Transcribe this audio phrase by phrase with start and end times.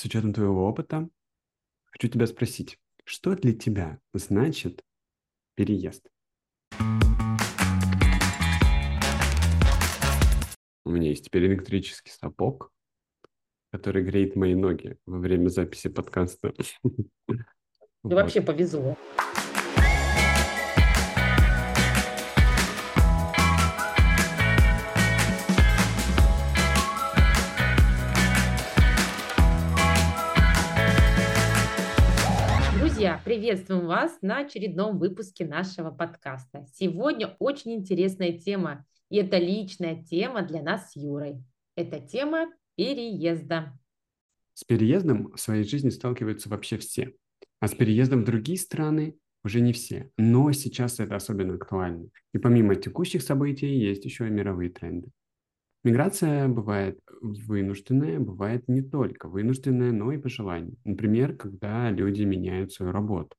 [0.00, 1.10] с учетом твоего опыта,
[1.84, 4.82] хочу тебя спросить, что для тебя значит
[5.56, 6.08] переезд?
[10.86, 12.72] У меня есть теперь электрический сапог,
[13.70, 16.54] который греет мои ноги во время записи подкаста.
[18.02, 18.14] Вот.
[18.14, 18.96] Вообще повезло.
[33.30, 36.66] Приветствуем вас на очередном выпуске нашего подкаста.
[36.74, 41.40] Сегодня очень интересная тема, и это личная тема для нас с Юрой.
[41.76, 43.78] Это тема переезда.
[44.54, 47.14] С переездом в своей жизни сталкиваются вообще все.
[47.60, 50.10] А с переездом в другие страны уже не все.
[50.18, 52.08] Но сейчас это особенно актуально.
[52.34, 55.06] И помимо текущих событий есть еще и мировые тренды.
[55.82, 60.76] Миграция бывает вынужденная, бывает не только вынужденная, но и по желанию.
[60.84, 63.36] Например, когда люди меняют свою работу.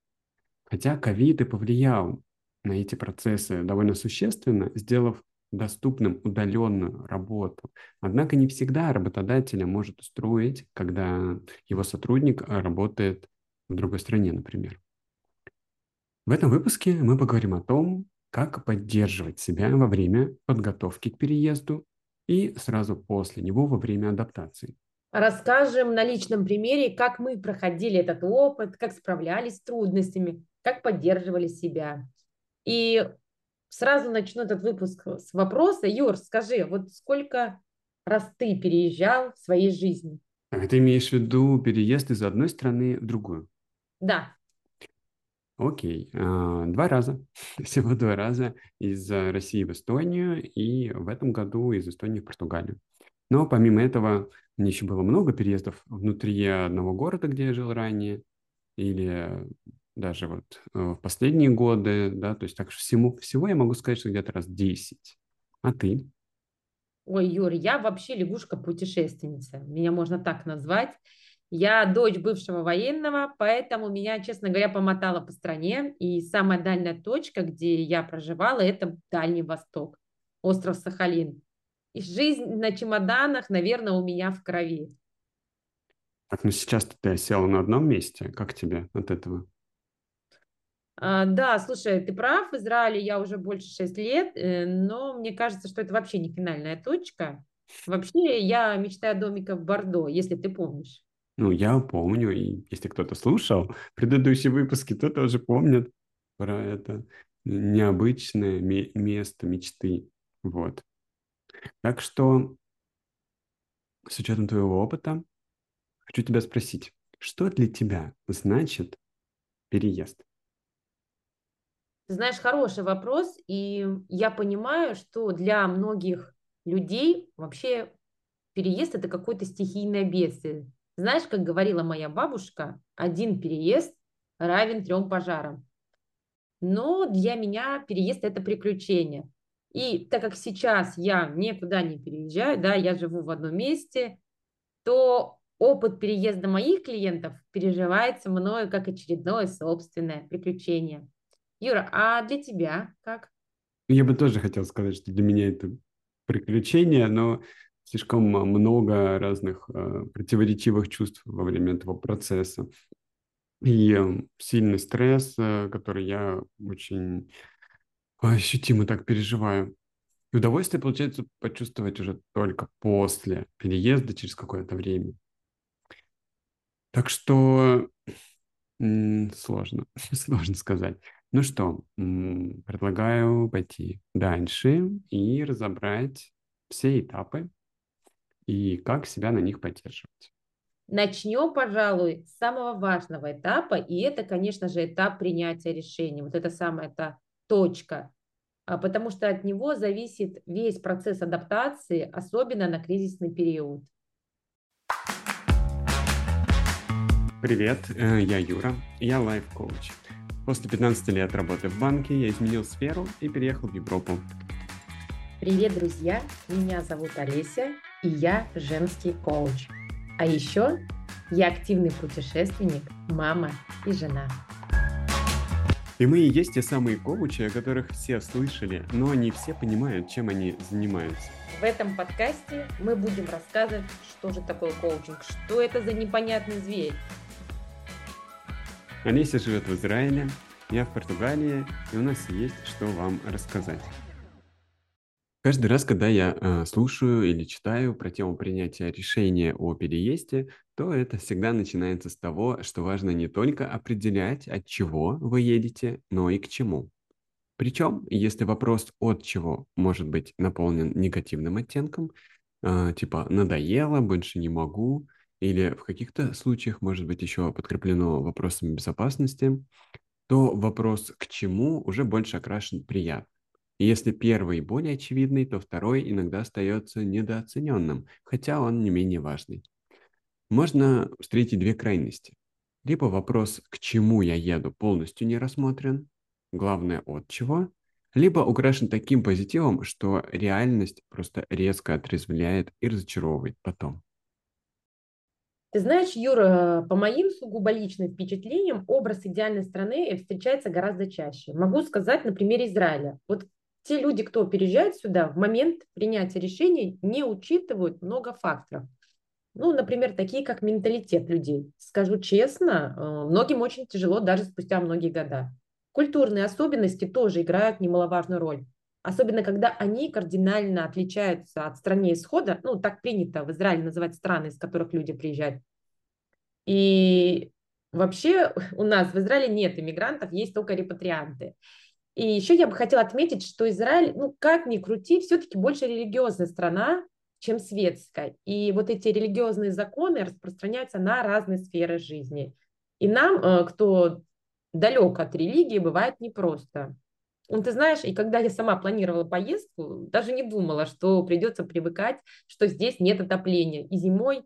[0.65, 2.23] Хотя ковид и повлиял
[2.63, 7.71] на эти процессы довольно существенно, сделав доступным удаленную работу.
[7.99, 13.27] Однако не всегда работодателя может устроить, когда его сотрудник работает
[13.69, 14.79] в другой стране, например.
[16.25, 21.85] В этом выпуске мы поговорим о том, как поддерживать себя во время подготовки к переезду
[22.27, 24.75] и сразу после него во время адаптации.
[25.11, 31.47] Расскажем на личном примере, как мы проходили этот опыт, как справлялись с трудностями, как поддерживали
[31.47, 32.07] себя.
[32.65, 33.05] И
[33.67, 35.87] сразу начну этот выпуск с вопроса.
[35.87, 37.59] Юр, скажи, вот сколько
[38.05, 40.19] раз ты переезжал в своей жизни?
[40.49, 43.47] А ты имеешь в виду переезд из одной страны в другую?
[43.99, 44.35] Да.
[45.61, 47.23] Окей, а, два раза,
[47.63, 52.79] всего два раза из России в Эстонию и в этом году из Эстонии в Португалию.
[53.29, 58.23] Но помимо этого, мне еще было много переездов внутри одного города, где я жил ранее,
[58.75, 59.47] или
[59.95, 63.99] даже вот э, в последние годы, да, то есть так всему, всего я могу сказать,
[63.99, 65.19] что где-то раз 10.
[65.61, 66.09] А ты?
[67.05, 70.95] Ой, Юр, я вообще лягушка-путешественница, меня можно так назвать.
[71.53, 75.93] Я дочь бывшего военного, поэтому меня, честно говоря, помотало по стране.
[75.99, 79.99] И самая дальняя точка, где я проживала, это Дальний Восток,
[80.41, 81.41] остров Сахалин.
[81.93, 84.95] И жизнь на чемоданах, наверное, у меня в крови.
[86.29, 88.29] Так, ну сейчас ты села на одном месте.
[88.29, 89.45] Как тебе от этого?
[90.95, 95.33] А, да, слушай, ты прав, в Израиле я уже больше 6 лет, э, но мне
[95.33, 97.43] кажется, что это вообще не финальная точка.
[97.85, 101.03] Вообще я мечтаю о домике в Бордо, если ты помнишь.
[101.41, 105.91] Ну, я помню, и если кто-то слушал предыдущие выпуски, то тоже помнит
[106.37, 107.03] про это
[107.45, 110.07] необычное место мечты.
[110.43, 110.83] Вот.
[111.81, 112.55] Так что,
[114.07, 115.23] с учетом твоего опыта,
[116.01, 118.99] хочу тебя спросить, что для тебя значит
[119.69, 120.21] переезд?
[122.07, 126.35] Знаешь, хороший вопрос, и я понимаю, что для многих
[126.65, 127.91] людей вообще
[128.53, 130.71] переезд это какое-то стихийное бедствие.
[131.01, 133.91] Знаешь, как говорила моя бабушка, один переезд
[134.37, 135.65] равен трем пожарам.
[136.61, 139.27] Но для меня переезд– это приключение.
[139.73, 144.19] И так как сейчас я никуда не переезжаю, да, я живу в одном месте,
[144.83, 151.07] то опыт переезда моих клиентов переживается мною как очередное собственное приключение.
[151.59, 153.31] Юра, а для тебя как?
[153.89, 155.71] Я бы тоже хотел сказать, что для меня это
[156.27, 157.41] приключение, но
[157.91, 162.69] слишком много разных э, противоречивых чувств во время этого процесса.
[163.61, 167.29] И э, сильный стресс, э, который я очень
[168.19, 169.75] ощутимо так переживаю.
[170.31, 175.11] И удовольствие получается почувствовать уже только после переезда, через какое-то время.
[176.91, 177.89] Так что
[178.79, 180.97] сложно, сложно сказать.
[181.33, 186.31] Ну что, предлагаю пойти дальше и разобрать
[186.69, 187.49] все этапы
[188.51, 190.33] и как себя на них поддерживать.
[190.87, 196.21] Начнем, пожалуй, с самого важного этапа, и это, конечно же, этап принятия решения.
[196.21, 197.17] Вот это самая та
[197.47, 198.11] точка,
[198.65, 203.83] а, потому что от него зависит весь процесс адаптации, особенно на кризисный период.
[207.41, 209.93] Привет, э, я Юра, я лайф-коуч.
[210.45, 214.17] После 15 лет работы в банке я изменил сферу и переехал в Европу.
[215.39, 216.21] Привет, друзья!
[216.49, 219.67] Меня зовут Олеся, и я женский коуч.
[220.17, 220.79] А еще
[221.29, 223.51] я активный путешественник, мама
[223.85, 224.27] и жена.
[225.97, 230.09] И мы и есть те самые коучи, о которых все слышали, но не все понимают,
[230.09, 231.29] чем они занимаются.
[231.59, 236.93] В этом подкасте мы будем рассказывать, что же такое коучинг, что это за непонятный зверь.
[239.03, 240.27] Олеся живет в Израиле,
[240.71, 243.81] я в Португалии, и у нас есть что вам рассказать.
[245.43, 250.93] Каждый раз, когда я э, слушаю или читаю про тему принятия решения о переезде, то
[250.93, 256.29] это всегда начинается с того, что важно не только определять, от чего вы едете, но
[256.29, 256.91] и к чему.
[257.57, 262.11] Причем, если вопрос от чего может быть наполнен негативным оттенком,
[262.61, 265.07] э, типа «надоело», «больше не могу»,
[265.39, 269.59] или в каких-то случаях может быть еще подкреплено вопросами безопасности,
[270.27, 273.30] то вопрос «к чему» уже больше окрашен приятно.
[273.81, 279.63] И если первый более очевидный, то второй иногда остается недооцененным, хотя он не менее важный.
[280.51, 282.35] Можно встретить две крайности.
[282.83, 286.09] Либо вопрос «к чему я еду» полностью не рассмотрен,
[286.51, 287.71] главное от чего,
[288.13, 294.03] либо украшен таким позитивом, что реальность просто резко отрезвляет и разочаровывает потом.
[295.71, 301.53] Ты знаешь, Юра, по моим сугубо личным впечатлениям, образ идеальной страны встречается гораздо чаще.
[301.53, 303.17] Могу сказать на примере Израиля.
[303.27, 303.47] Вот
[303.83, 308.85] те люди, кто переезжает сюда, в момент принятия решений не учитывают много факторов.
[309.53, 311.71] Ну, например, такие как менталитет людей.
[311.77, 315.51] Скажу честно, э, многим очень тяжело даже спустя многие года.
[315.91, 318.65] Культурные особенности тоже играют немаловажную роль.
[319.03, 322.59] Особенно, когда они кардинально отличаются от страны исхода.
[322.63, 325.61] Ну, так принято в Израиле называть страны, из которых люди приезжают.
[326.65, 327.51] И
[327.91, 331.55] вообще у нас в Израиле нет иммигрантов, есть только репатрианты.
[332.15, 336.47] И еще я бы хотела отметить, что Израиль, ну как ни крути, все-таки больше религиозная
[336.47, 337.03] страна,
[337.39, 338.35] чем светская.
[338.45, 342.53] И вот эти религиозные законы распространяются на разные сферы жизни.
[342.99, 344.21] И нам, э, кто
[344.73, 346.95] далек от религии, бывает непросто.
[347.49, 352.17] Ну, ты знаешь, и когда я сама планировала поездку, даже не думала, что придется привыкать,
[352.47, 353.87] что здесь нет отопления.
[353.87, 354.43] И зимой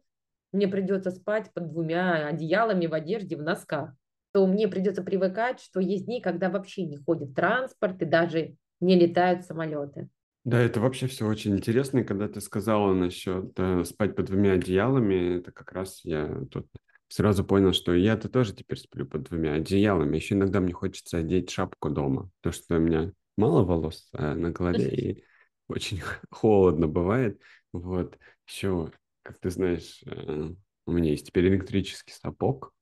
[0.52, 3.94] мне придется спать под двумя одеялами в одежде, в носках
[4.36, 9.00] то мне придется привыкать, что есть дни, когда вообще не ходит транспорт и даже не
[9.00, 10.10] летают самолеты.
[10.44, 12.00] Да, это вообще все очень интересно.
[12.00, 16.68] И когда ты сказала насчет э, спать под двумя одеялами, это как раз я тут
[17.08, 20.18] сразу понял, что я-то тоже теперь сплю под двумя одеялами.
[20.18, 24.52] Еще иногда мне хочется одеть шапку дома, то что у меня мало волос а на
[24.52, 25.24] голове и
[25.70, 27.40] очень холодно бывает.
[27.72, 28.18] Вот.
[28.46, 28.92] Еще,
[29.24, 30.50] как ты знаешь, э,
[30.88, 32.75] у меня есть теперь электрический сапог,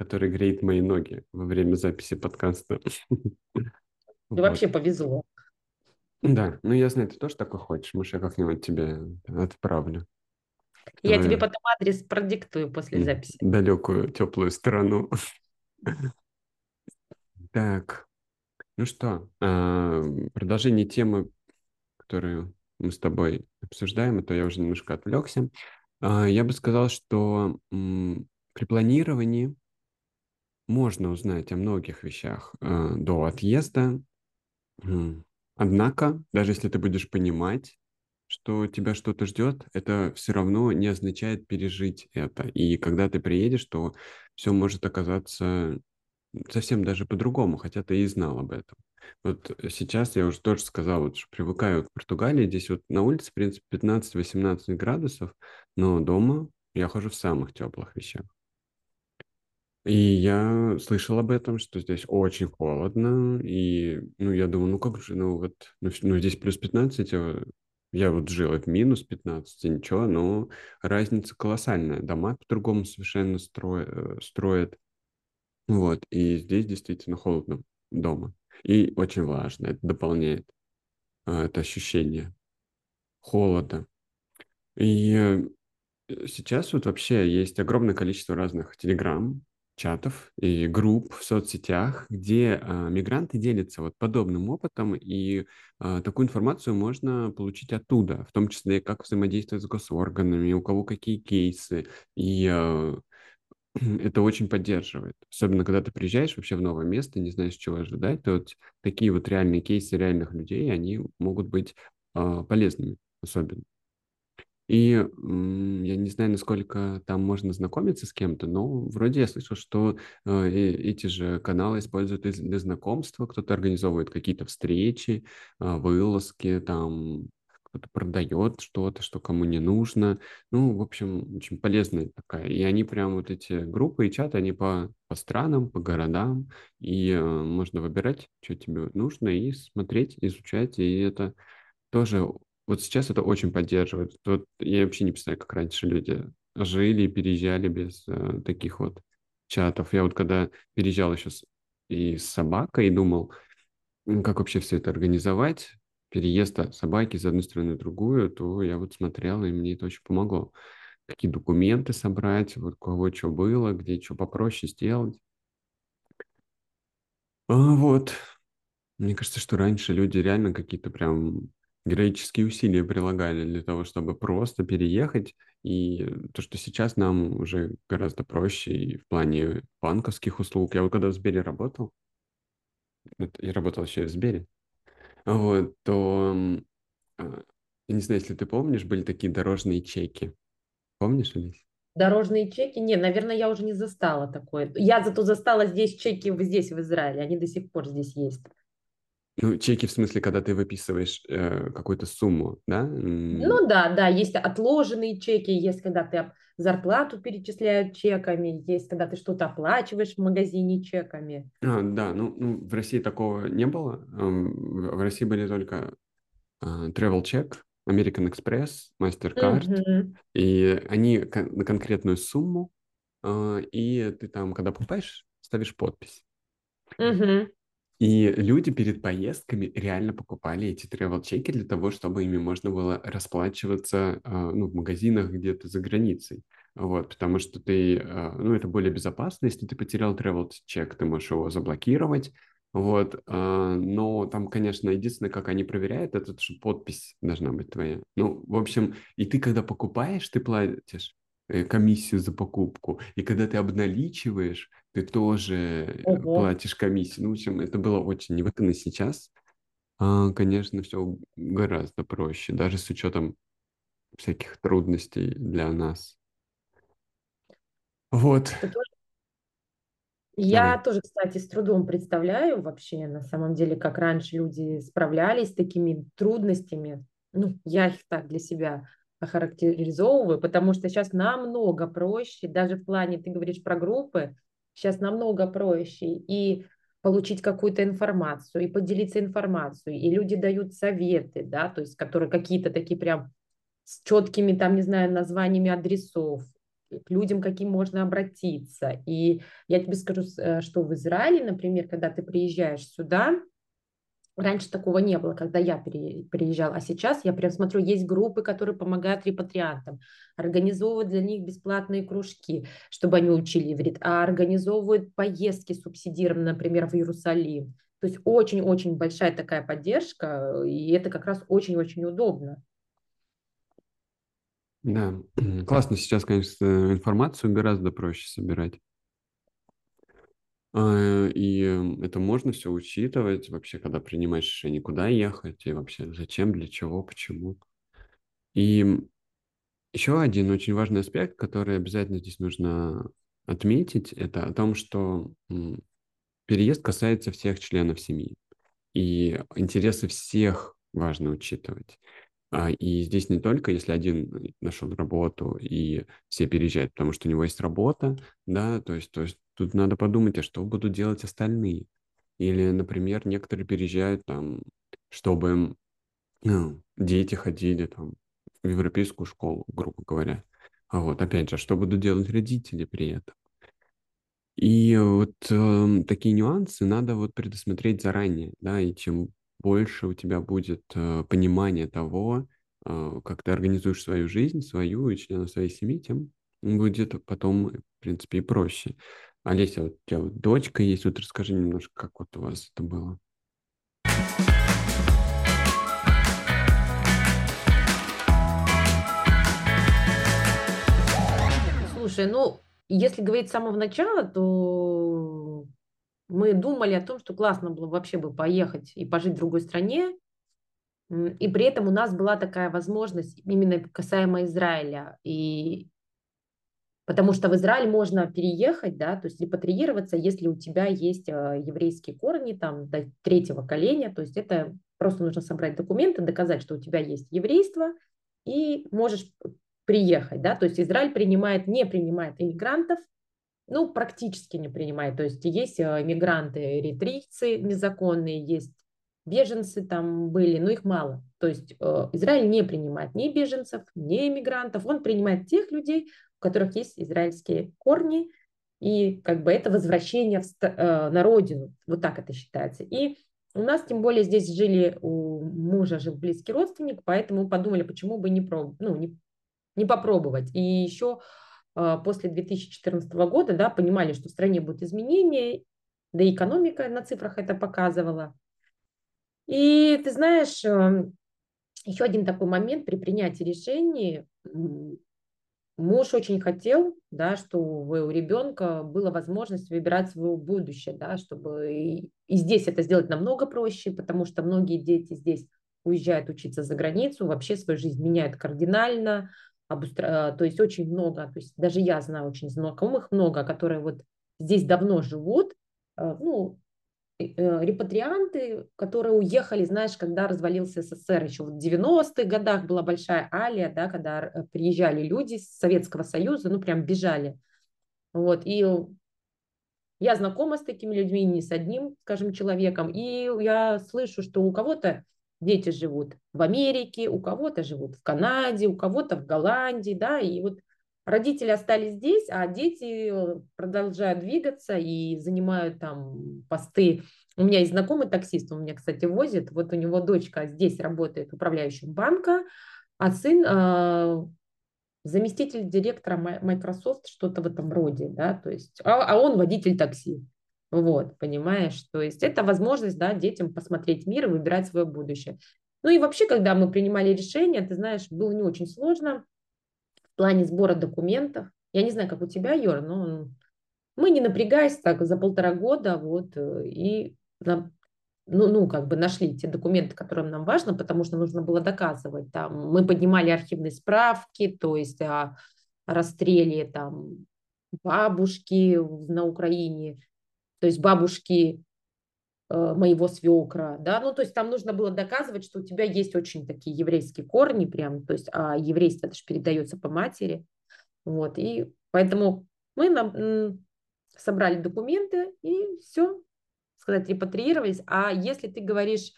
[0.00, 2.80] который греет мои ноги во время записи подкаста.
[3.10, 3.20] И
[4.30, 5.24] вообще повезло.
[6.22, 7.92] Да, ну я знаю, ты тоже такой хочешь.
[7.92, 8.98] Может, я как-нибудь тебе
[9.28, 10.06] отправлю.
[11.02, 11.22] Я Твою...
[11.24, 13.36] тебе потом адрес продиктую после записи.
[13.42, 15.10] Далекую, теплую страну.
[17.52, 18.06] Так,
[18.76, 21.30] ну что, а, продолжение темы,
[21.96, 25.48] которую мы с тобой обсуждаем, а то я уже немножко отвлекся.
[26.00, 29.56] А, я бы сказал, что при планировании
[30.70, 34.00] можно узнать о многих вещах э, до отъезда.
[35.56, 37.76] Однако, даже если ты будешь понимать,
[38.28, 42.44] что тебя что-то ждет, это все равно не означает пережить это.
[42.48, 43.92] И когда ты приедешь, то
[44.36, 45.80] все может оказаться
[46.48, 48.78] совсем даже по-другому, хотя ты и знал об этом.
[49.24, 52.46] Вот сейчас я уже тоже сказал, вот, что привыкаю к Португалии.
[52.46, 55.34] Здесь вот на улице, в принципе, 15-18 градусов,
[55.76, 58.24] но дома я хожу в самых теплых вещах.
[59.84, 65.00] И я слышал об этом, что здесь очень холодно, и, ну, я думаю, ну, как
[65.00, 67.42] же, ну, вот, ну, ну здесь плюс 15, а
[67.92, 70.48] я вот жил в минус 15, ничего, но
[70.82, 72.00] разница колоссальная.
[72.00, 74.76] Дома по-другому совершенно строят, э, строят,
[75.66, 78.34] вот, и здесь действительно холодно дома.
[78.62, 80.46] И очень важно, это дополняет
[81.24, 82.34] а, это ощущение
[83.20, 83.86] холода.
[84.76, 85.14] И
[86.08, 89.42] э, сейчас вот вообще есть огромное количество разных телеграмм,
[89.80, 95.46] чатов и групп в соцсетях, где а, мигранты делятся вот подобным опытом, и
[95.78, 100.84] а, такую информацию можно получить оттуда, в том числе как взаимодействовать с госорганами, у кого
[100.84, 102.98] какие кейсы, и а,
[103.74, 105.14] это очень поддерживает.
[105.30, 109.10] Особенно, когда ты приезжаешь вообще в новое место, не знаешь, чего ожидать, то вот такие
[109.12, 111.74] вот реальные кейсы реальных людей, они могут быть
[112.14, 113.62] а, полезными особенно.
[114.70, 119.96] И я не знаю, насколько там можно знакомиться с кем-то, но вроде я слышал, что
[120.24, 125.24] э, эти же каналы используют для знакомства, кто-то организовывает какие-то встречи,
[125.58, 127.30] э, вылазки, там
[127.64, 130.20] кто-то продает что-то, что кому не нужно.
[130.52, 132.46] Ну, в общем, очень полезная такая.
[132.46, 136.48] И они прям вот эти группы и чаты, они по, по странам, по городам,
[136.78, 141.34] и э, можно выбирать, что тебе нужно, и смотреть, изучать, и это
[141.90, 142.24] тоже
[142.70, 144.16] вот сейчас это очень поддерживает.
[144.24, 146.24] Вот я вообще не представляю, как раньше люди
[146.54, 149.02] жили и переезжали без э, таких вот
[149.48, 149.92] чатов.
[149.92, 151.44] Я вот когда переезжал еще с,
[151.88, 153.32] и с собакой, и думал,
[154.06, 155.72] как вообще все это организовать,
[156.10, 160.04] переезда собаки с одной стороны в другую, то я вот смотрел, и мне это очень
[160.04, 160.52] помогло.
[161.06, 165.18] Какие документы собрать, вот кого что было, где что попроще сделать.
[167.48, 168.12] А, вот.
[168.98, 171.50] Мне кажется, что раньше люди реально какие-то прям
[171.86, 175.34] героические усилия прилагали для того, чтобы просто переехать.
[175.62, 180.74] И то, что сейчас нам уже гораздо проще и в плане банковских услуг.
[180.74, 181.92] Я вот когда в Сбере работал,
[183.18, 184.46] я работал еще и в Сбере,
[185.24, 186.34] вот, то,
[187.18, 187.42] а,
[187.88, 190.32] я не знаю, если ты помнишь, были такие дорожные чеки.
[190.98, 191.56] Помнишь, Алис?
[191.94, 192.78] Дорожные чеки?
[192.78, 194.70] Не, наверное, я уже не застала такое.
[194.76, 197.22] Я зато застала здесь чеки здесь, в Израиле.
[197.22, 198.42] Они до сих пор здесь есть.
[199.42, 202.84] Ну, чеки в смысле, когда ты выписываешь э, какую-то сумму, да?
[202.84, 209.16] Ну да, да, есть отложенные чеки, есть когда ты зарплату перечисляют чеками, есть когда ты
[209.16, 211.50] что-то оплачиваешь в магазине чеками.
[211.62, 214.04] А, да, ну, ну в России такого не было.
[214.10, 215.94] В России были только
[216.62, 217.56] uh, Travel Check,
[217.88, 220.14] American Express, MasterCard, mm-hmm.
[220.34, 222.70] и они на конкретную сумму,
[223.24, 226.22] uh, и ты там, когда покупаешь, ставишь подпись.
[226.98, 227.48] Mm-hmm.
[228.00, 234.20] И люди перед поездками реально покупали эти travel-чеки для того, чтобы ими можно было расплачиваться
[234.24, 236.42] а, ну, в магазинах где-то за границей.
[236.74, 241.30] Вот, потому что ты, а, ну, это более безопасно, если ты потерял travel-чек, ты можешь
[241.30, 242.32] его заблокировать,
[242.72, 248.00] вот, а, но там, конечно, единственное, как они проверяют, это что подпись должна быть твоя.
[248.16, 251.14] Ну, в общем, и ты, когда покупаешь, ты платишь
[251.68, 253.00] комиссию за покупку.
[253.14, 256.36] И когда ты обналичиваешь, ты тоже э, Ого.
[256.36, 257.24] платишь комиссию.
[257.24, 259.30] Ну, в общем, это было очень невыгодно сейчас.
[259.98, 263.36] А, конечно, все гораздо проще, даже с учетом
[264.16, 266.16] всяких трудностей для нас.
[268.10, 268.54] Вот.
[270.36, 270.84] Я Давай.
[270.84, 276.06] тоже, кстати, с трудом представляю вообще, на самом деле, как раньше люди справлялись с такими
[276.16, 277.04] трудностями.
[277.32, 278.88] Ну, я их так для себя
[279.20, 284.34] охарактеризовываю, потому что сейчас намного проще, даже в плане, ты говоришь про группы,
[284.74, 286.66] сейчас намного проще и
[287.02, 292.70] получить какую-то информацию, и поделиться информацией, и люди дают советы, да, то есть которые какие-то
[292.70, 293.32] такие прям
[293.84, 296.42] с четкими, там, не знаю, названиями адресов,
[297.04, 299.00] к людям, каким можно обратиться.
[299.06, 303.40] И я тебе скажу, э, что в Израиле, например, когда ты приезжаешь сюда,
[304.40, 308.74] Раньше такого не было, когда я приезжала, а сейчас я прям смотрю, есть группы, которые
[308.74, 310.00] помогают репатриантам,
[310.34, 316.94] организовывают для них бесплатные кружки, чтобы они учили иврит, а организовывают поездки субсидированные, например, в
[316.94, 317.74] Иерусалим.
[318.00, 322.62] То есть очень-очень большая такая поддержка, и это как раз очень-очень удобно.
[324.82, 325.14] Да,
[325.66, 328.80] классно сейчас, конечно, информацию гораздо проще собирать.
[330.72, 331.60] А, и
[332.02, 337.02] это можно все учитывать вообще, когда принимаешь решение, куда ехать и вообще зачем, для чего,
[337.02, 337.58] почему.
[338.54, 339.00] И
[339.92, 343.10] еще один очень важный аспект, который обязательно здесь нужно
[343.46, 345.32] отметить, это о том, что
[346.46, 348.34] переезд касается всех членов семьи.
[348.94, 351.98] И интересы всех важно учитывать.
[352.52, 357.30] А, и здесь не только, если один нашел работу и все переезжают, потому что у
[357.30, 361.22] него есть работа, да, то есть, то есть тут надо подумать, а что будут делать
[361.22, 361.84] остальные.
[362.38, 364.62] Или, например, некоторые переезжают там,
[365.10, 365.76] чтобы
[366.42, 368.14] ну, дети ходили там
[368.62, 370.44] в европейскую школу, грубо говоря.
[370.88, 373.34] А вот, опять же, что будут делать родители при этом?
[374.56, 380.40] И вот э, такие нюансы надо вот предусмотреть заранее, да, и чем больше у тебя
[380.40, 382.48] будет э, понимания того,
[382.86, 387.82] э, как ты организуешь свою жизнь, свою и членов своей семьи, тем будет потом, в
[388.00, 388.96] принципе, и проще.
[389.42, 392.82] Олеся, вот у тебя вот дочка есть, вот расскажи немножко, как вот у вас это
[392.82, 393.18] было.
[401.94, 405.64] Слушай, ну, если говорить с самого начала, то
[406.28, 410.18] мы думали о том, что классно было вообще бы поехать и пожить в другой стране,
[411.08, 415.18] и при этом у нас была такая возможность именно касаемо Израиля.
[415.24, 415.88] И
[417.10, 421.56] потому что в Израиль можно переехать, да, то есть репатриироваться, если у тебя есть а,
[421.56, 426.76] еврейские корни там до третьего коления, то есть это просто нужно собрать документы, доказать, что
[426.76, 427.94] у тебя есть еврейство,
[428.46, 429.28] и можешь
[429.86, 433.00] приехать, да, то есть Израиль принимает, не принимает иммигрантов,
[433.66, 435.16] ну, практически не принимает.
[435.16, 438.72] То есть есть э, мигранты эритрийцы незаконные, есть
[439.26, 441.24] беженцы там были, но их мало.
[441.38, 446.08] То есть э, Израиль не принимает ни беженцев, ни иммигрантов, он принимает тех людей,
[446.40, 448.30] у которых есть израильские корни,
[448.80, 452.82] и как бы это возвращение в, э, на родину, вот так это считается.
[452.82, 453.18] И
[453.54, 458.30] у нас, тем более, здесь жили, у мужа жил близкий родственник, поэтому подумали, почему бы
[458.30, 459.16] не, проб, ну, не,
[459.76, 460.54] не попробовать.
[460.54, 461.20] И еще
[461.76, 465.62] э, после 2014 года да, понимали, что в стране будут изменения,
[466.12, 468.34] да и экономика на цифрах это показывала.
[469.46, 471.16] И ты знаешь, эм,
[471.84, 474.26] еще один такой момент при принятии решений.
[475.80, 482.10] Муж очень хотел, да, чтобы у ребенка была возможность выбирать свое будущее, да, чтобы и,
[482.26, 485.46] и здесь это сделать намного проще, потому что многие дети здесь
[485.84, 489.30] уезжают учиться за границу, вообще свою жизнь меняют кардинально,
[489.68, 490.34] обустра...
[490.36, 494.02] то есть очень много, то есть даже я знаю очень знакомых много, которые вот
[494.38, 495.52] здесь давно живут,
[495.96, 496.69] э, ну, Э,
[497.36, 503.88] репатрианты, которые уехали, знаешь, когда развалился СССР, еще в 90-х годах была большая алия, да,
[503.88, 507.38] когда э, приезжали люди с Советского Союза, ну, прям бежали.
[508.12, 508.64] Вот, и
[510.00, 514.52] я знакома с такими людьми, не с одним, скажем, человеком, и я слышу, что у
[514.52, 515.04] кого-то
[515.40, 520.40] дети живут в Америке, у кого-то живут в Канаде, у кого-то в Голландии, да, и
[520.40, 520.58] вот
[521.10, 527.02] родители остались здесь, а дети э, продолжают двигаться и занимают там посты.
[527.36, 529.50] У меня есть знакомый таксист, он меня, кстати, возит.
[529.52, 532.44] Вот у него дочка здесь работает управляющим банка,
[532.98, 534.26] а сын э,
[535.04, 540.24] заместитель директора Microsoft, что-то в этом роде, да, то есть, а, а он водитель такси.
[540.70, 545.38] Вот, понимаешь, то есть это возможность, да, детям посмотреть мир и выбирать свое будущее.
[545.82, 549.24] Ну и вообще, когда мы принимали решение, ты знаешь, было не очень сложно,
[550.20, 551.46] плане сбора документов.
[551.72, 553.28] Я не знаю, как у тебя, Юр, но
[553.96, 557.70] мы не напрягаясь так за полтора года вот э, и ну,
[558.26, 562.30] ну, как бы нашли те документы, которые нам важно, потому что нужно было доказывать.
[562.32, 565.38] Там, мы поднимали архивные справки, то есть о
[565.86, 567.24] расстреле там,
[567.82, 568.78] бабушки
[569.10, 570.06] на Украине,
[570.58, 571.64] то есть бабушки
[572.50, 576.46] моего свекра, да, ну, то есть там нужно было доказывать, что у тебя есть очень
[576.46, 580.44] такие еврейские корни прям, то есть, а еврейство это же передается по матери,
[581.04, 583.58] вот, и поэтому мы нам
[584.16, 586.20] собрали документы и все,
[586.78, 589.12] сказать, репатриировались, а если ты говоришь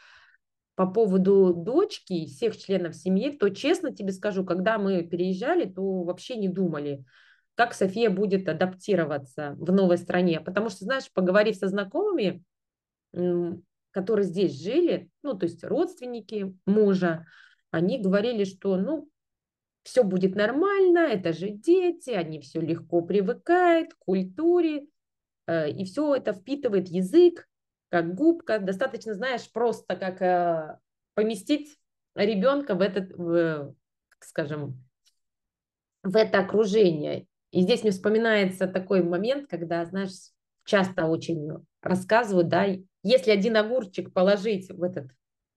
[0.75, 6.37] по поводу дочки, всех членов семьи, то честно тебе скажу, когда мы переезжали, то вообще
[6.37, 7.05] не думали,
[7.55, 12.43] как София будет адаптироваться в новой стране, потому что, знаешь, поговорив со знакомыми,
[13.93, 17.27] которые здесь жили, ну, то есть родственники мужа,
[17.71, 19.09] они говорили, что, ну,
[19.83, 24.87] все будет нормально, это же дети, они все легко привыкают к культуре,
[25.47, 27.49] э, и все это впитывает язык,
[27.89, 28.59] как губка.
[28.59, 30.79] Достаточно, знаешь, просто как э,
[31.15, 31.79] поместить
[32.15, 33.75] ребенка в этот, в,
[34.21, 34.83] скажем,
[36.03, 37.27] в это окружение.
[37.51, 40.31] И здесь мне вспоминается такой момент, когда, знаешь,
[40.65, 42.67] часто очень рассказывают, да,
[43.03, 45.11] если один огурчик положить в этот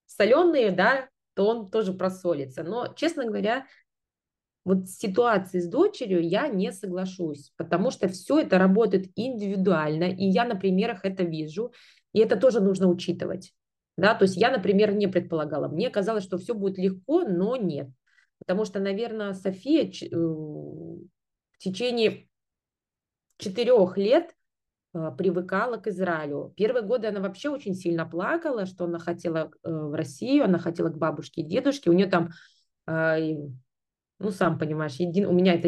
[0.05, 2.63] соленый, да, то он тоже просолится.
[2.63, 3.65] Но, честно говоря,
[4.63, 10.25] вот с ситуацией с дочерью я не соглашусь, потому что все это работает индивидуально, и
[10.25, 11.71] я на примерах это вижу,
[12.13, 13.53] и это тоже нужно учитывать.
[13.97, 15.67] Да, то есть я, например, не предполагала.
[15.67, 17.89] Мне казалось, что все будет легко, но нет.
[18.39, 22.27] Потому что, наверное, София э, в течение
[23.37, 24.35] четырех лет
[25.17, 26.53] привыкала к Израилю.
[26.55, 30.89] Первые годы она вообще очень сильно плакала, что она хотела э, в Россию, она хотела
[30.89, 31.89] к бабушке и дедушке.
[31.89, 32.29] У нее там,
[32.87, 33.17] а,
[34.19, 35.25] ну, сам понимаешь, един...
[35.25, 35.67] у меня это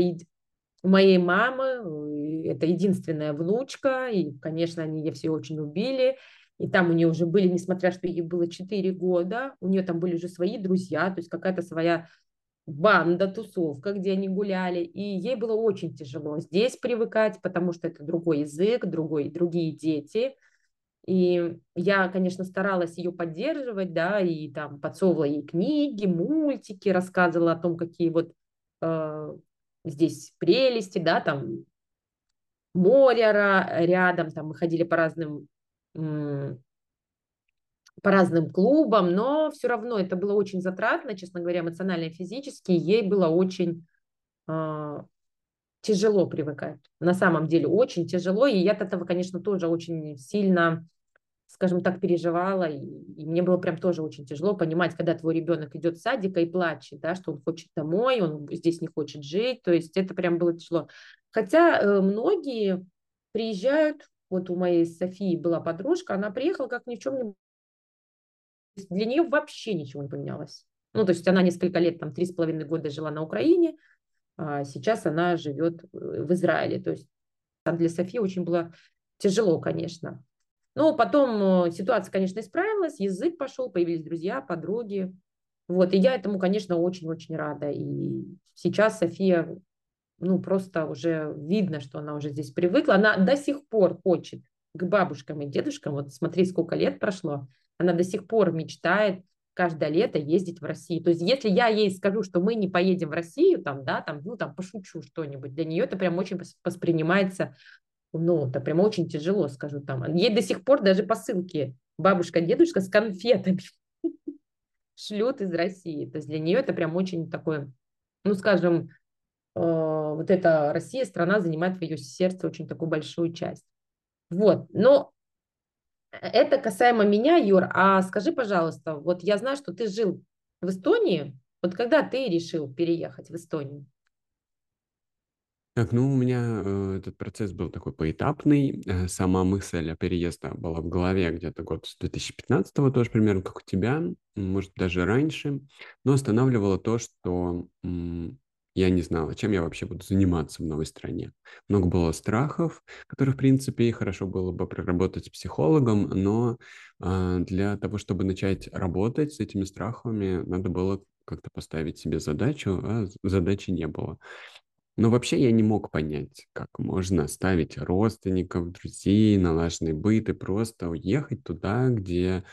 [0.83, 6.17] у моей мамы, э, это единственная внучка, и, конечно, они ее все очень убили.
[6.57, 9.99] И там у нее уже были, несмотря что ей было 4 года, у нее там
[9.99, 12.07] были уже свои друзья, то есть какая-то своя
[12.67, 18.03] банда, тусовка, где они гуляли, и ей было очень тяжело здесь привыкать, потому что это
[18.03, 20.35] другой язык, другой, другие дети.
[21.07, 27.59] И я, конечно, старалась ее поддерживать, да, и там подсовывала ей книги, мультики, рассказывала о
[27.59, 28.33] том, какие вот
[28.81, 29.33] э,
[29.85, 31.63] здесь прелести, да, там
[32.73, 35.47] море рядом, там мы ходили по разным
[38.03, 42.71] по разным клубам, но все равно это было очень затратно, честно говоря, эмоционально и физически.
[42.71, 43.87] Ей было очень
[44.47, 45.01] э,
[45.81, 46.79] тяжело привыкать.
[46.99, 48.45] На самом деле очень тяжело.
[48.45, 50.85] И я от этого, конечно, тоже очень сильно,
[51.47, 52.65] скажем так, переживала.
[52.65, 56.37] И, и мне было прям тоже очень тяжело понимать, когда твой ребенок идет в садик
[56.37, 59.63] и плачет, да, что он хочет домой, он здесь не хочет жить.
[59.63, 60.87] То есть это прям было тяжело.
[61.31, 62.85] Хотя э, многие
[63.31, 67.33] приезжают, вот у моей Софии была подружка, она приехала как ни в чем не
[68.89, 70.65] для нее вообще ничего не поменялось.
[70.93, 73.77] Ну, то есть она несколько лет, там, три с половиной года жила на Украине,
[74.37, 76.81] а сейчас она живет в Израиле.
[76.81, 77.07] То есть
[77.65, 78.73] для Софии очень было
[79.17, 80.23] тяжело, конечно.
[80.75, 85.11] Но потом э, ситуация, конечно, исправилась, язык пошел, появились друзья, подруги.
[85.67, 87.69] Вот, и я этому, конечно, очень-очень рада.
[87.71, 89.59] И сейчас София,
[90.19, 92.95] ну, просто уже видно, что она уже здесь привыкла.
[92.95, 94.41] Она до сих пор хочет
[94.75, 99.89] к бабушкам и дедушкам, вот смотри, сколько лет прошло, она до сих пор мечтает каждое
[99.89, 101.03] лето ездить в Россию.
[101.03, 104.21] То есть если я ей скажу, что мы не поедем в Россию, там, да, там,
[104.23, 107.55] ну, там, пошучу что-нибудь, для нее это прям очень воспринимается,
[108.13, 110.03] ну, это прям очень тяжело, скажу там.
[110.13, 113.59] Ей до сих пор даже посылки бабушка, дедушка с конфетами
[114.95, 116.05] шлют из России.
[116.05, 117.71] То есть для нее это прям очень такое,
[118.23, 118.89] ну, скажем,
[119.55, 123.65] э, вот эта Россия, страна занимает в ее сердце очень такую большую часть.
[124.29, 125.13] Вот, но
[126.11, 127.67] это касаемо меня, Юр.
[127.71, 130.23] А скажи, пожалуйста, вот я знаю, что ты жил
[130.61, 131.37] в Эстонии.
[131.61, 133.85] Вот когда ты решил переехать в Эстонию?
[135.77, 138.81] Так, ну, у меня э, этот процесс был такой поэтапный.
[138.87, 143.57] Э, сама мысль о переезде была в голове где-то год с 2015 тоже примерно, как
[143.57, 144.01] у тебя,
[144.35, 145.61] может, даже раньше.
[146.03, 147.67] Но останавливало то, что
[148.77, 151.31] я не знала, чем я вообще буду заниматься в новой стране.
[151.67, 156.59] Много было страхов, которые, в принципе, хорошо было бы проработать с психологом, но
[156.99, 162.79] э, для того, чтобы начать работать с этими страхами, надо было как-то поставить себе задачу,
[162.83, 164.19] а задачи не было.
[164.95, 170.89] Но вообще я не мог понять, как можно оставить родственников, друзей, налаженный быт и просто
[170.89, 172.43] уехать туда, где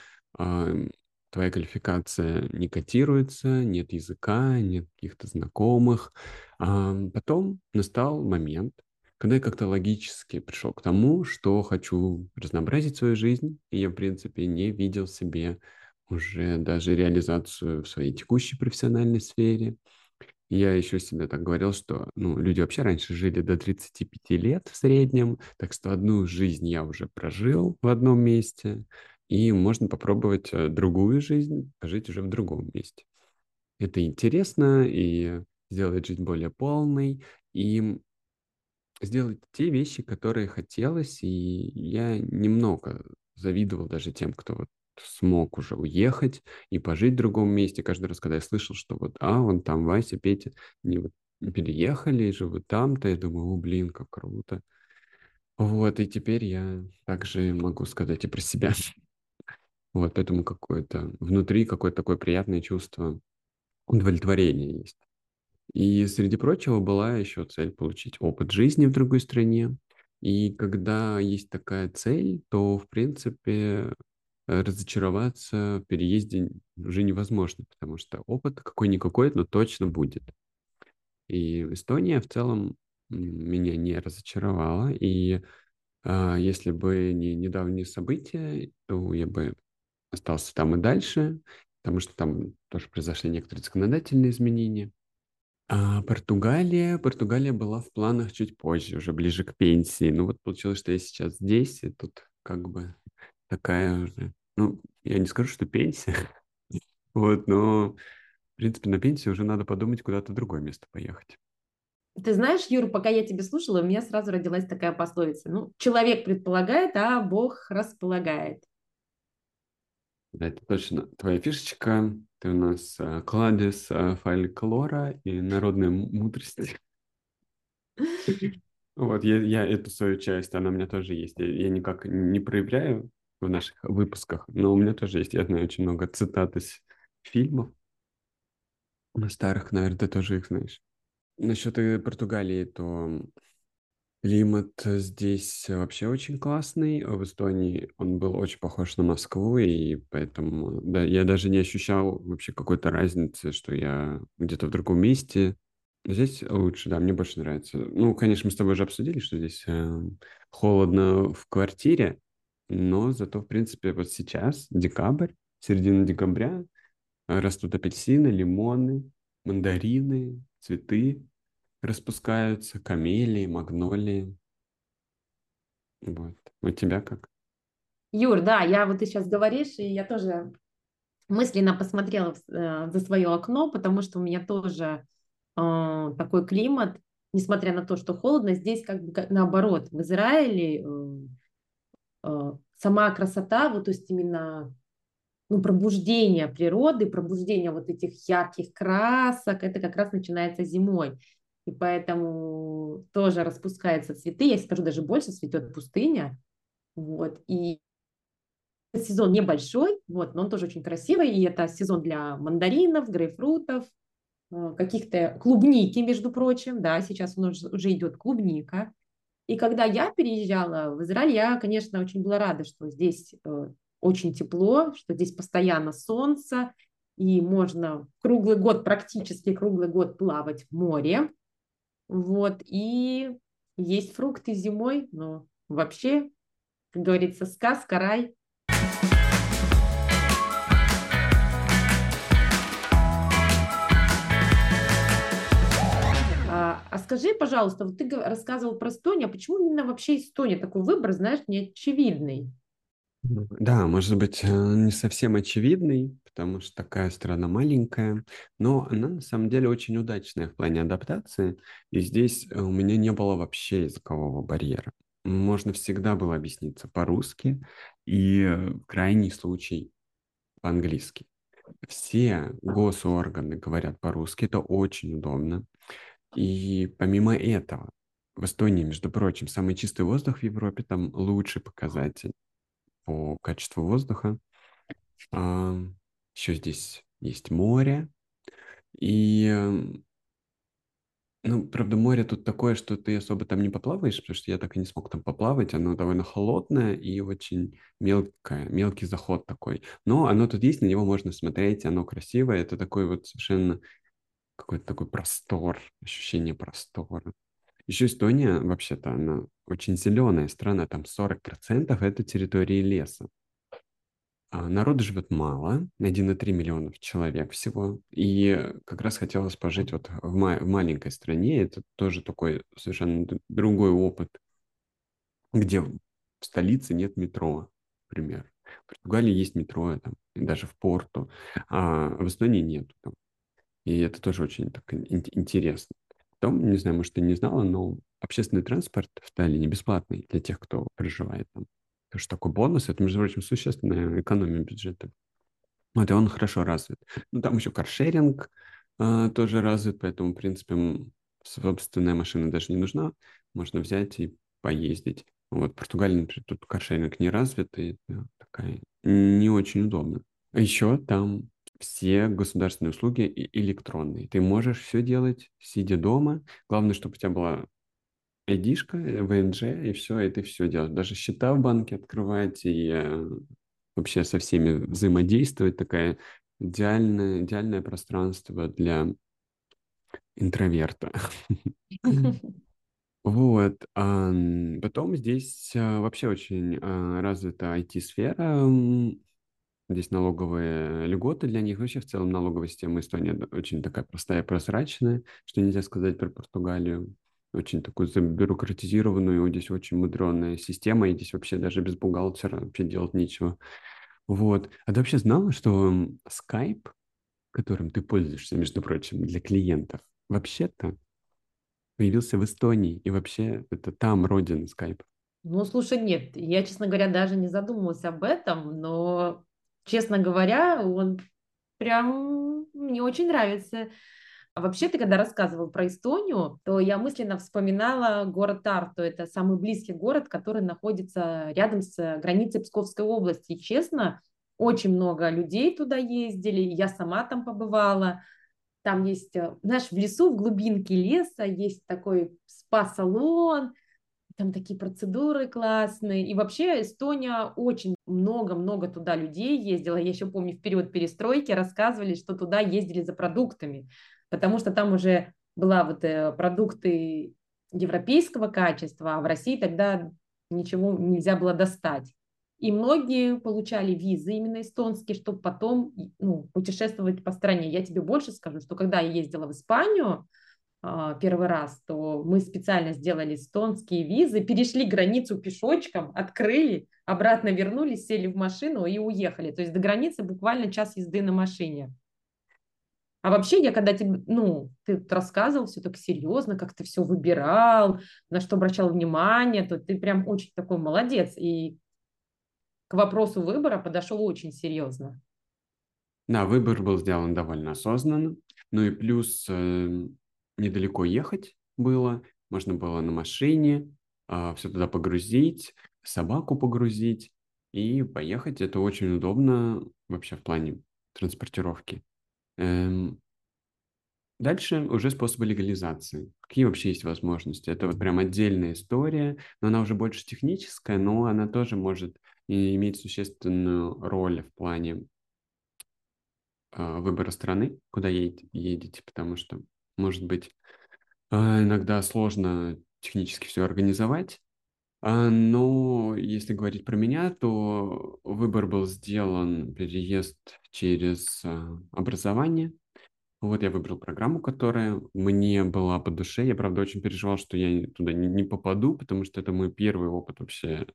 [1.34, 6.12] твоя квалификация не котируется, нет языка, нет каких-то знакомых.
[6.60, 8.72] А потом настал момент,
[9.18, 13.94] когда я как-то логически пришел к тому, что хочу разнообразить свою жизнь, и я, в
[13.94, 15.58] принципе, не видел себе
[16.08, 19.74] уже даже реализацию в своей текущей профессиональной сфере.
[20.50, 24.76] Я еще себе так говорил, что ну, люди вообще раньше жили до 35 лет в
[24.76, 28.84] среднем, так что одну жизнь я уже прожил в одном месте,
[29.28, 33.04] и можно попробовать э, другую жизнь, жить уже в другом месте.
[33.78, 37.98] Это интересно и сделает жизнь более полной, и
[39.00, 44.68] сделать те вещи, которые хотелось, и я немного завидовал даже тем, кто вот
[45.00, 47.82] смог уже уехать и пожить в другом месте.
[47.82, 51.10] Каждый раз, когда я слышал, что вот, а, вон там Вася, Петя, не вот
[51.40, 54.62] переехали живут там-то, я думаю, о, блин, как круто.
[55.58, 58.72] Вот, и теперь я также могу сказать и про себя.
[59.94, 63.18] Вот, поэтому какое-то внутри какое-то такое приятное чувство
[63.86, 64.98] удовлетворения есть.
[65.72, 69.76] И среди прочего была еще цель получить опыт жизни в другой стране.
[70.20, 73.94] И когда есть такая цель, то, в принципе,
[74.46, 80.22] разочароваться в переезде уже невозможно, потому что опыт какой-никакой, но точно будет.
[81.28, 82.76] И Эстония в целом
[83.08, 84.92] меня не разочаровала.
[84.92, 85.40] И
[86.02, 89.54] а, если бы не недавние события, то я бы
[90.14, 91.40] остался там и дальше,
[91.82, 94.90] потому что там тоже произошли некоторые законодательные изменения.
[95.68, 100.10] А Португалия, Португалия была в планах чуть позже, уже ближе к пенсии.
[100.10, 102.94] Ну вот получилось, что я сейчас здесь, и тут как бы
[103.48, 106.14] такая уже, ну, я не скажу, что пенсия,
[107.14, 111.38] вот, но, в принципе, на пенсию уже надо подумать, куда-то другое место поехать.
[112.22, 115.50] Ты знаешь, Юр, пока я тебя слушала, у меня сразу родилась такая пословица.
[115.50, 118.62] Ну, человек предполагает, а Бог располагает.
[120.34, 122.12] Да, это точно твоя фишечка.
[122.40, 126.76] Ты у нас э, кладезь э, фольклора и народной мудрости.
[128.96, 131.38] Вот, я, я эту свою часть, она у меня тоже есть.
[131.38, 135.34] Я, я никак не проявляю в наших выпусках, но у меня тоже есть.
[135.34, 136.80] Я знаю очень много цитат из
[137.22, 137.72] фильмов.
[139.28, 140.82] Старых, наверное, ты тоже их знаешь.
[141.38, 143.20] Насчет э, Португалии, то
[144.24, 147.04] Климат здесь вообще очень классный.
[147.04, 152.22] В Эстонии он был очень похож на Москву, и поэтому да, я даже не ощущал
[152.24, 155.56] вообще какой-то разницы, что я где-то в другом месте.
[156.06, 157.76] Здесь лучше, да, мне больше нравится.
[157.76, 160.00] Ну, конечно, мы с тобой уже обсудили, что здесь э,
[160.48, 162.18] холодно в квартире,
[162.70, 166.64] но зато, в принципе, вот сейчас, декабрь, середина декабря,
[167.28, 169.04] растут апельсины, лимоны,
[169.44, 171.22] мандарины, цветы
[171.84, 174.36] распускаются, камелии, магнолии.
[176.00, 176.36] Вот.
[176.62, 177.28] У тебя как?
[178.12, 180.52] Юр, да, я вот ты сейчас говоришь, и я тоже
[181.28, 185.06] мысленно посмотрела э, за свое окно, потому что у меня тоже
[185.56, 187.00] э, такой климат,
[187.32, 191.16] несмотря на то, что холодно, здесь как бы наоборот, в Израиле э,
[192.24, 194.72] э, сама красота, вот то есть именно
[195.48, 201.18] ну, пробуждение природы, пробуждение вот этих ярких красок, это как раз начинается зимой.
[201.66, 204.44] И поэтому тоже распускаются цветы.
[204.44, 206.38] Я скажу, даже больше цветет пустыня.
[206.94, 207.40] Вот.
[207.48, 207.80] И
[208.94, 211.30] сезон небольшой, вот, но он тоже очень красивый.
[211.30, 213.86] И это сезон для мандаринов, грейпфрутов,
[214.50, 216.82] э, каких-то клубники, между прочим.
[216.82, 218.92] Да, сейчас у нас уже идет клубника.
[219.46, 223.68] И когда я переезжала в Израиль, я, конечно, очень была рада, что здесь э,
[224.00, 226.72] очень тепло, что здесь постоянно солнце,
[227.16, 231.30] и можно круглый год, практически круглый год плавать в море.
[232.08, 233.30] Вот, и
[233.76, 236.30] есть фрукты зимой, но вообще,
[236.90, 238.34] как говорится, сказка, рай.
[246.48, 250.82] А, а скажи, пожалуйста, вот ты рассказывал про Эстонию, а почему именно вообще Эстония такой
[250.82, 252.52] выбор, знаешь, неочевидный?
[253.26, 258.22] Да, может быть, э, не совсем очевидный, потому что такая страна маленькая,
[258.58, 261.56] но она на самом деле очень удачная в плане адаптации,
[261.90, 264.92] и здесь э, у меня не было вообще языкового барьера.
[265.24, 267.64] Можно всегда было объясниться по-русски
[268.04, 269.90] и э, в крайний случай
[270.60, 271.26] по-английски.
[271.88, 275.64] Все госорганы говорят по-русски, это очень удобно.
[276.36, 277.90] И помимо этого,
[278.36, 282.32] в Эстонии, между прочим, самый чистый воздух в Европе, там лучший показатель
[283.04, 284.38] по качеству воздуха.
[286.34, 288.08] Еще здесь есть море.
[289.00, 290.04] И, эм,
[291.46, 294.76] ну, правда, море тут такое, что ты особо там не поплаваешь, потому что я так
[294.76, 295.74] и не смог там поплавать.
[295.74, 299.82] Оно довольно холодное и очень мелкое, мелкий заход такой.
[300.06, 302.62] Но оно тут есть, на него можно смотреть, оно красивое.
[302.62, 303.78] Это такой вот совершенно
[304.56, 307.32] какой-то такой простор, ощущение простора.
[307.86, 313.26] Еще Эстония, вообще-то, она очень зеленая страна, там 40% это территории леса.
[314.50, 317.98] А народу живет мало, 1,3 миллионов человек всего.
[318.10, 321.60] И как раз хотелось пожить вот в, ма- в маленькой стране.
[321.62, 324.28] Это тоже такой совершенно другой опыт,
[325.52, 325.98] где в
[326.40, 327.68] столице нет метро,
[328.08, 328.50] например.
[328.84, 331.30] В Португалии есть метро, там, и даже в Порту,
[331.68, 332.90] а в Эстонии нет.
[333.84, 335.94] И это тоже очень так интересно.
[336.44, 340.60] Потом, не знаю, может, ты не знала, но общественный транспорт в Таллине бесплатный для тех,
[340.60, 341.64] кто проживает там.
[342.10, 345.08] Это же такой бонус, это, между прочим, существенная экономия бюджета.
[345.94, 346.98] Вот, и он хорошо развит.
[347.32, 348.50] Ну, там еще каршеринг
[348.98, 350.76] а, тоже развит, поэтому, в принципе,
[351.42, 353.12] собственная машина даже не нужна.
[353.54, 355.24] Можно взять и поездить.
[355.50, 357.96] Вот в Португалии, например, тут каршеринг не развит, и
[358.36, 360.20] такая не очень удобно.
[360.52, 361.48] А еще там
[361.80, 364.28] все государственные услуги электронные.
[364.28, 366.42] Ты можешь все делать, сидя дома.
[366.68, 367.66] Главное, чтобы у тебя была
[368.48, 370.92] ID-шка, э, ВНЖ, и все, и ты все делаешь.
[370.92, 373.28] Даже счета в банке открывать и э,
[373.96, 375.76] вообще со всеми взаимодействовать.
[375.76, 376.18] Такая
[376.60, 379.08] идеальное, идеальное пространство для
[380.36, 381.12] интроверта.
[383.26, 383.86] Вот.
[383.94, 388.68] Потом здесь э, вообще очень развита IT-сфера.
[389.88, 391.78] Здесь налоговые льготы для них.
[391.78, 396.30] Вообще в целом налоговая система Эстонии очень такая простая и прозрачная, что нельзя сказать про
[396.30, 397.14] Португалию.
[397.52, 403.14] Очень такую забюрократизированную, здесь очень мудреная система, и здесь вообще даже без бухгалтера вообще делать
[403.14, 403.58] нечего.
[404.26, 404.70] Вот.
[404.86, 405.92] А ты вообще знала, что
[406.28, 406.88] Skype,
[407.52, 410.96] которым ты пользуешься, между прочим, для клиентов, вообще-то
[411.96, 415.02] появился в Эстонии, и вообще это там родина Skype?
[415.44, 419.44] Ну, слушай, нет, я, честно говоря, даже не задумывалась об этом, но
[419.84, 421.20] честно говоря, он
[421.78, 423.88] прям мне очень нравится.
[424.54, 429.02] А вообще, ты когда рассказывал про Эстонию, то я мысленно вспоминала город Тарту.
[429.02, 433.52] Это самый близкий город, который находится рядом с границей Псковской области.
[433.52, 434.20] И, честно,
[434.56, 438.22] очень много людей туда ездили, я сама там побывала.
[438.82, 443.72] Там есть, э, знаешь, в лесу, в глубинке леса есть такой спа-салон,
[444.36, 446.26] там такие процедуры классные.
[446.26, 449.96] И вообще Эстония очень много-много туда людей ездила.
[449.96, 453.88] Я еще помню, в период перестройки рассказывали, что туда ездили за продуктами,
[454.30, 457.34] потому что там уже была вот э, продукты
[457.70, 460.10] европейского качества, а в России тогда
[460.50, 462.12] ничего нельзя было достать.
[462.58, 467.68] И многие получали визы именно эстонские, чтобы потом ну, путешествовать по стране.
[467.68, 470.26] Я тебе больше скажу, что когда я ездила в Испанию,
[471.20, 478.26] первый раз, то мы специально сделали эстонские визы, перешли границу пешочком, открыли, обратно вернулись, сели
[478.26, 479.50] в машину и уехали.
[479.50, 481.94] То есть до границы буквально час езды на машине.
[483.22, 488.00] А вообще, я когда тебе, ну, ты рассказывал все так серьезно, как ты все выбирал,
[488.28, 491.32] на что обращал внимание, то ты прям очень такой молодец.
[491.38, 491.78] И
[492.88, 495.18] к вопросу выбора подошел очень серьезно.
[496.28, 498.36] Да, выбор был сделан довольно осознанно.
[498.70, 500.08] Ну и плюс э,
[500.56, 502.22] недалеко ехать было.
[502.50, 503.86] Можно было на машине э,
[504.28, 507.32] а, все туда погрузить, собаку погрузить
[507.72, 508.60] и поехать.
[508.60, 510.80] Это очень удобно вообще в плане
[511.14, 512.02] транспортировки.
[512.56, 513.20] Эм,
[514.40, 516.32] Дальше уже способы легализации.
[516.40, 517.70] Какие вообще есть возможности?
[517.70, 522.16] Это вот прям отдельная история, но она уже больше техническая, но она тоже может
[522.48, 525.04] иметь существенную роль в плане
[526.72, 529.60] э, выбора страны, куда едете, едете, потому что,
[529.96, 530.50] может быть,
[531.30, 534.40] э, иногда сложно технически все организовать,
[535.02, 540.38] а, но если говорить про меня, то выбор был сделан переезд
[540.70, 542.72] через э, образование–
[543.44, 546.46] вот я выбрал программу, которая мне была по душе.
[546.46, 550.40] Я, правда, очень переживал, что я туда не попаду, потому что это мой первый опыт
[550.40, 550.86] вообще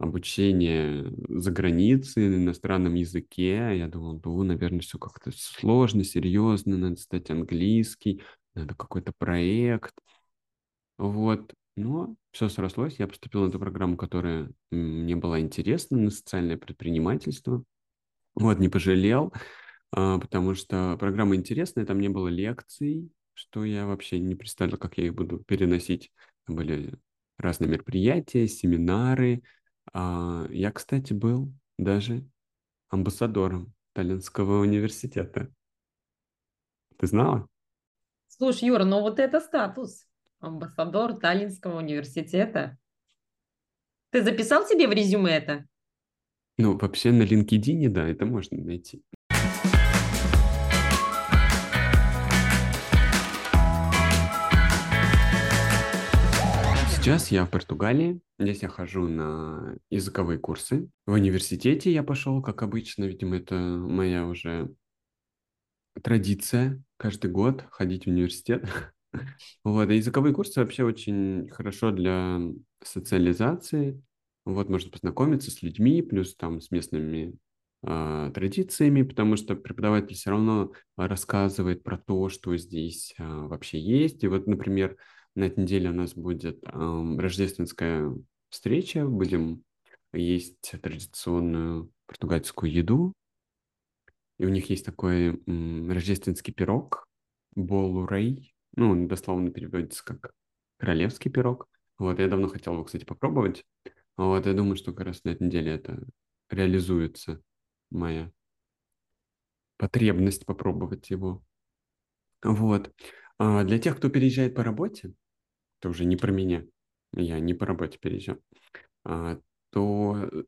[0.00, 3.76] обучения за границей на иностранном языке.
[3.76, 8.22] Я думал, ну, наверное, все как-то сложно, серьезно, надо стать английский,
[8.54, 9.94] надо какой-то проект.
[10.98, 11.52] Вот.
[11.76, 12.98] Но все срослось.
[12.98, 17.62] Я поступил на эту программу, которая мне была интересна, на социальное предпринимательство.
[18.34, 19.32] Вот, не пожалел.
[19.92, 24.96] А, потому что программа интересная, там не было лекций, что я вообще не представлял, как
[24.98, 26.10] я их буду переносить.
[26.46, 26.94] Там были
[27.38, 29.42] разные мероприятия, семинары.
[29.92, 32.24] А, я, кстати, был даже
[32.88, 35.52] амбассадором Таллинского университета.
[36.96, 37.46] Ты знала?
[38.28, 40.06] Слушай, Юра, ну вот это статус.
[40.38, 42.78] Амбассадор Таллинского университета.
[44.10, 45.66] Ты записал себе в резюме это?
[46.58, 49.02] Ну, вообще на LinkedIn, да, это можно найти.
[57.10, 58.20] Сейчас я в Португалии.
[58.38, 60.88] Здесь я хожу на языковые курсы.
[61.06, 63.02] В университете я пошел, как обычно.
[63.02, 64.72] Видимо, это моя уже
[66.00, 68.64] традиция каждый год ходить в университет.
[69.64, 72.40] Вот, и языковые курсы вообще очень хорошо для
[72.80, 74.00] социализации.
[74.44, 77.34] Вот, можно познакомиться с людьми, плюс там с местными
[77.82, 84.22] э, традициями, потому что преподаватель все равно рассказывает про то, что здесь э, вообще есть.
[84.22, 84.96] И вот, например,
[85.34, 88.12] на этой неделе у нас будет э, рождественская
[88.50, 89.06] встреча.
[89.06, 89.64] Будем
[90.12, 93.12] есть традиционную португальскую еду.
[94.38, 97.06] И у них есть такой м, рождественский пирог,
[97.54, 98.54] болурей.
[98.74, 100.32] Ну, он дословно переводится как
[100.78, 101.68] королевский пирог.
[101.98, 103.64] Вот, я давно хотел его, кстати, попробовать.
[104.16, 106.02] Вот, я думаю, что как раз на этой неделе это
[106.50, 107.42] реализуется
[107.90, 108.32] моя
[109.76, 111.42] потребность попробовать его.
[112.42, 112.92] Вот.
[113.42, 115.14] А для тех, кто переезжает по работе,
[115.80, 116.66] это уже не про меня,
[117.14, 118.36] я не по работе переезжал,
[119.02, 120.42] а, то э,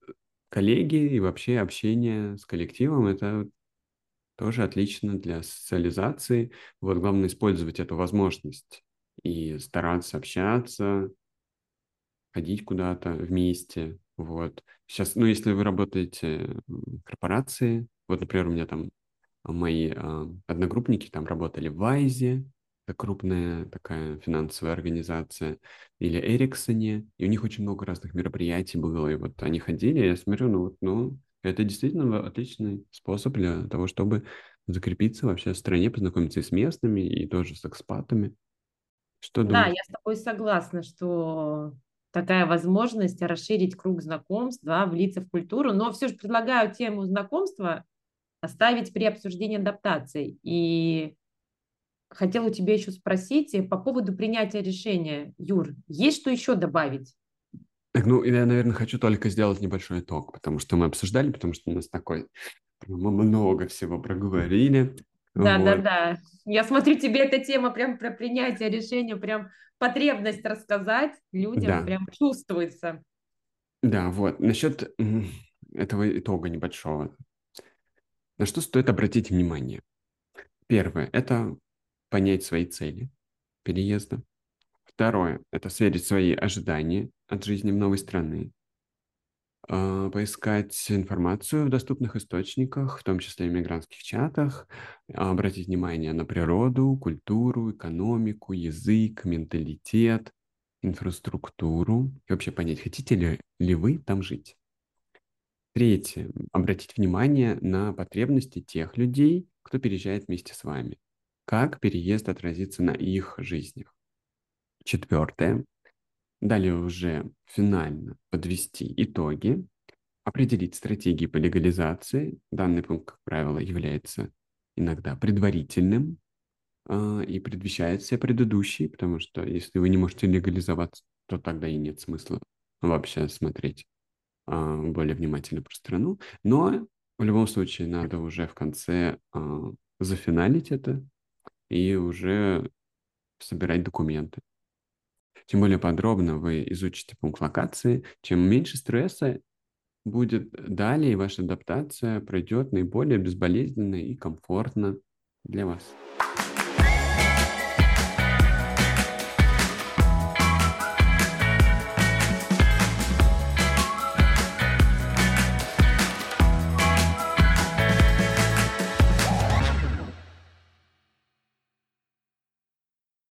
[0.51, 3.49] коллеги и вообще общение с коллективом– это
[4.37, 6.53] тоже отлично для социализации.
[6.83, 8.85] Вот главное использовать эту возможность
[9.23, 11.09] и стараться общаться,
[12.35, 13.99] ходить куда-то вместе.
[14.19, 14.63] Вот.
[14.87, 18.91] Сейчас, ну, если вы работаете в корпорации, вот, например, у меня там
[19.45, 22.45] мои э, одногруппники там работали в Вайзе,
[22.93, 25.59] это крупная такая финансовая организация,
[25.99, 30.17] или Эриксоне, и у них очень много разных мероприятий было, и вот они ходили, я
[30.17, 34.25] смотрю, ну вот, ну, это действительно отличный способ для того, чтобы
[34.67, 38.35] закрепиться вообще в стране, познакомиться и с местными, и тоже с экспатами.
[39.21, 39.75] Что да, думаешь?
[39.77, 41.73] я с тобой согласна, что
[42.13, 47.85] такая возможность расширить круг знакомств, да, влиться в культуру, но все же предлагаю тему знакомства
[48.41, 50.39] оставить при обсуждении адаптации.
[50.43, 51.17] И
[52.15, 55.35] хотела у тебя еще спросить э, по поводу принятия решения.
[55.39, 57.15] Юр, есть что еще добавить?
[57.93, 61.71] Так, ну, я, наверное, хочу только сделать небольшой итог, потому что мы обсуждали, потому что
[61.71, 62.27] у нас такой...
[62.87, 64.97] Мы много всего проговорили.
[65.35, 65.65] Да, вот.
[65.65, 66.19] да, да.
[66.45, 71.83] Я смотрю, тебе эта тема прям про принятие решения, прям потребность рассказать людям да.
[71.83, 73.03] прям чувствуется.
[73.83, 74.41] Да, вот.
[74.41, 74.95] Насчет
[75.75, 77.15] этого итога небольшого.
[78.39, 79.83] На что стоит обратить внимание?
[80.67, 81.57] Первое– это
[82.13, 83.09] понять свои цели
[83.63, 84.23] переезда.
[84.85, 88.51] Второе– это сверить свои ожидания от жизни в новой стране.
[89.67, 94.69] А, поискать информацию в доступных источниках, в том числе в мигрантских чатах,
[95.15, 100.35] обратить внимание на природу, культуру, экономику, язык, менталитет,
[100.83, 104.59] инфраструктуру и вообще понять, хотите ли, ли вы там жить.
[105.73, 106.31] Третье.
[106.53, 110.99] Обратить внимание на потребности тех людей, кто переезжает вместе с вами
[111.45, 113.95] как переезд отразится на их жизнях.
[114.85, 115.65] Четвертое.
[116.41, 119.65] Далее уже финально подвести итоги
[120.25, 122.39] определить стратегии по легализации.
[122.51, 124.31] Данный пункт, как правило, является
[124.77, 126.19] иногда предварительным
[126.89, 131.77] э, и предвещает все предыдущие, потому что если вы не можете легализоваться, то тогда и
[131.77, 132.41] нет смысла
[132.81, 133.85] вообще смотреть
[134.49, 136.19] э, более внимательно про страну.
[136.43, 136.87] Но
[137.19, 141.05] в любом случае надо уже в конце э, зафиналить это
[141.73, 142.71] и уже
[143.39, 144.41] собирать документы.
[145.47, 149.41] Чем более подробно вы изучите пункт локации, чем меньше стресса
[150.05, 154.99] будет далее, и ваша адаптация пройдет наиболее безболезненно и комфортно
[155.45, 155.83] для вас.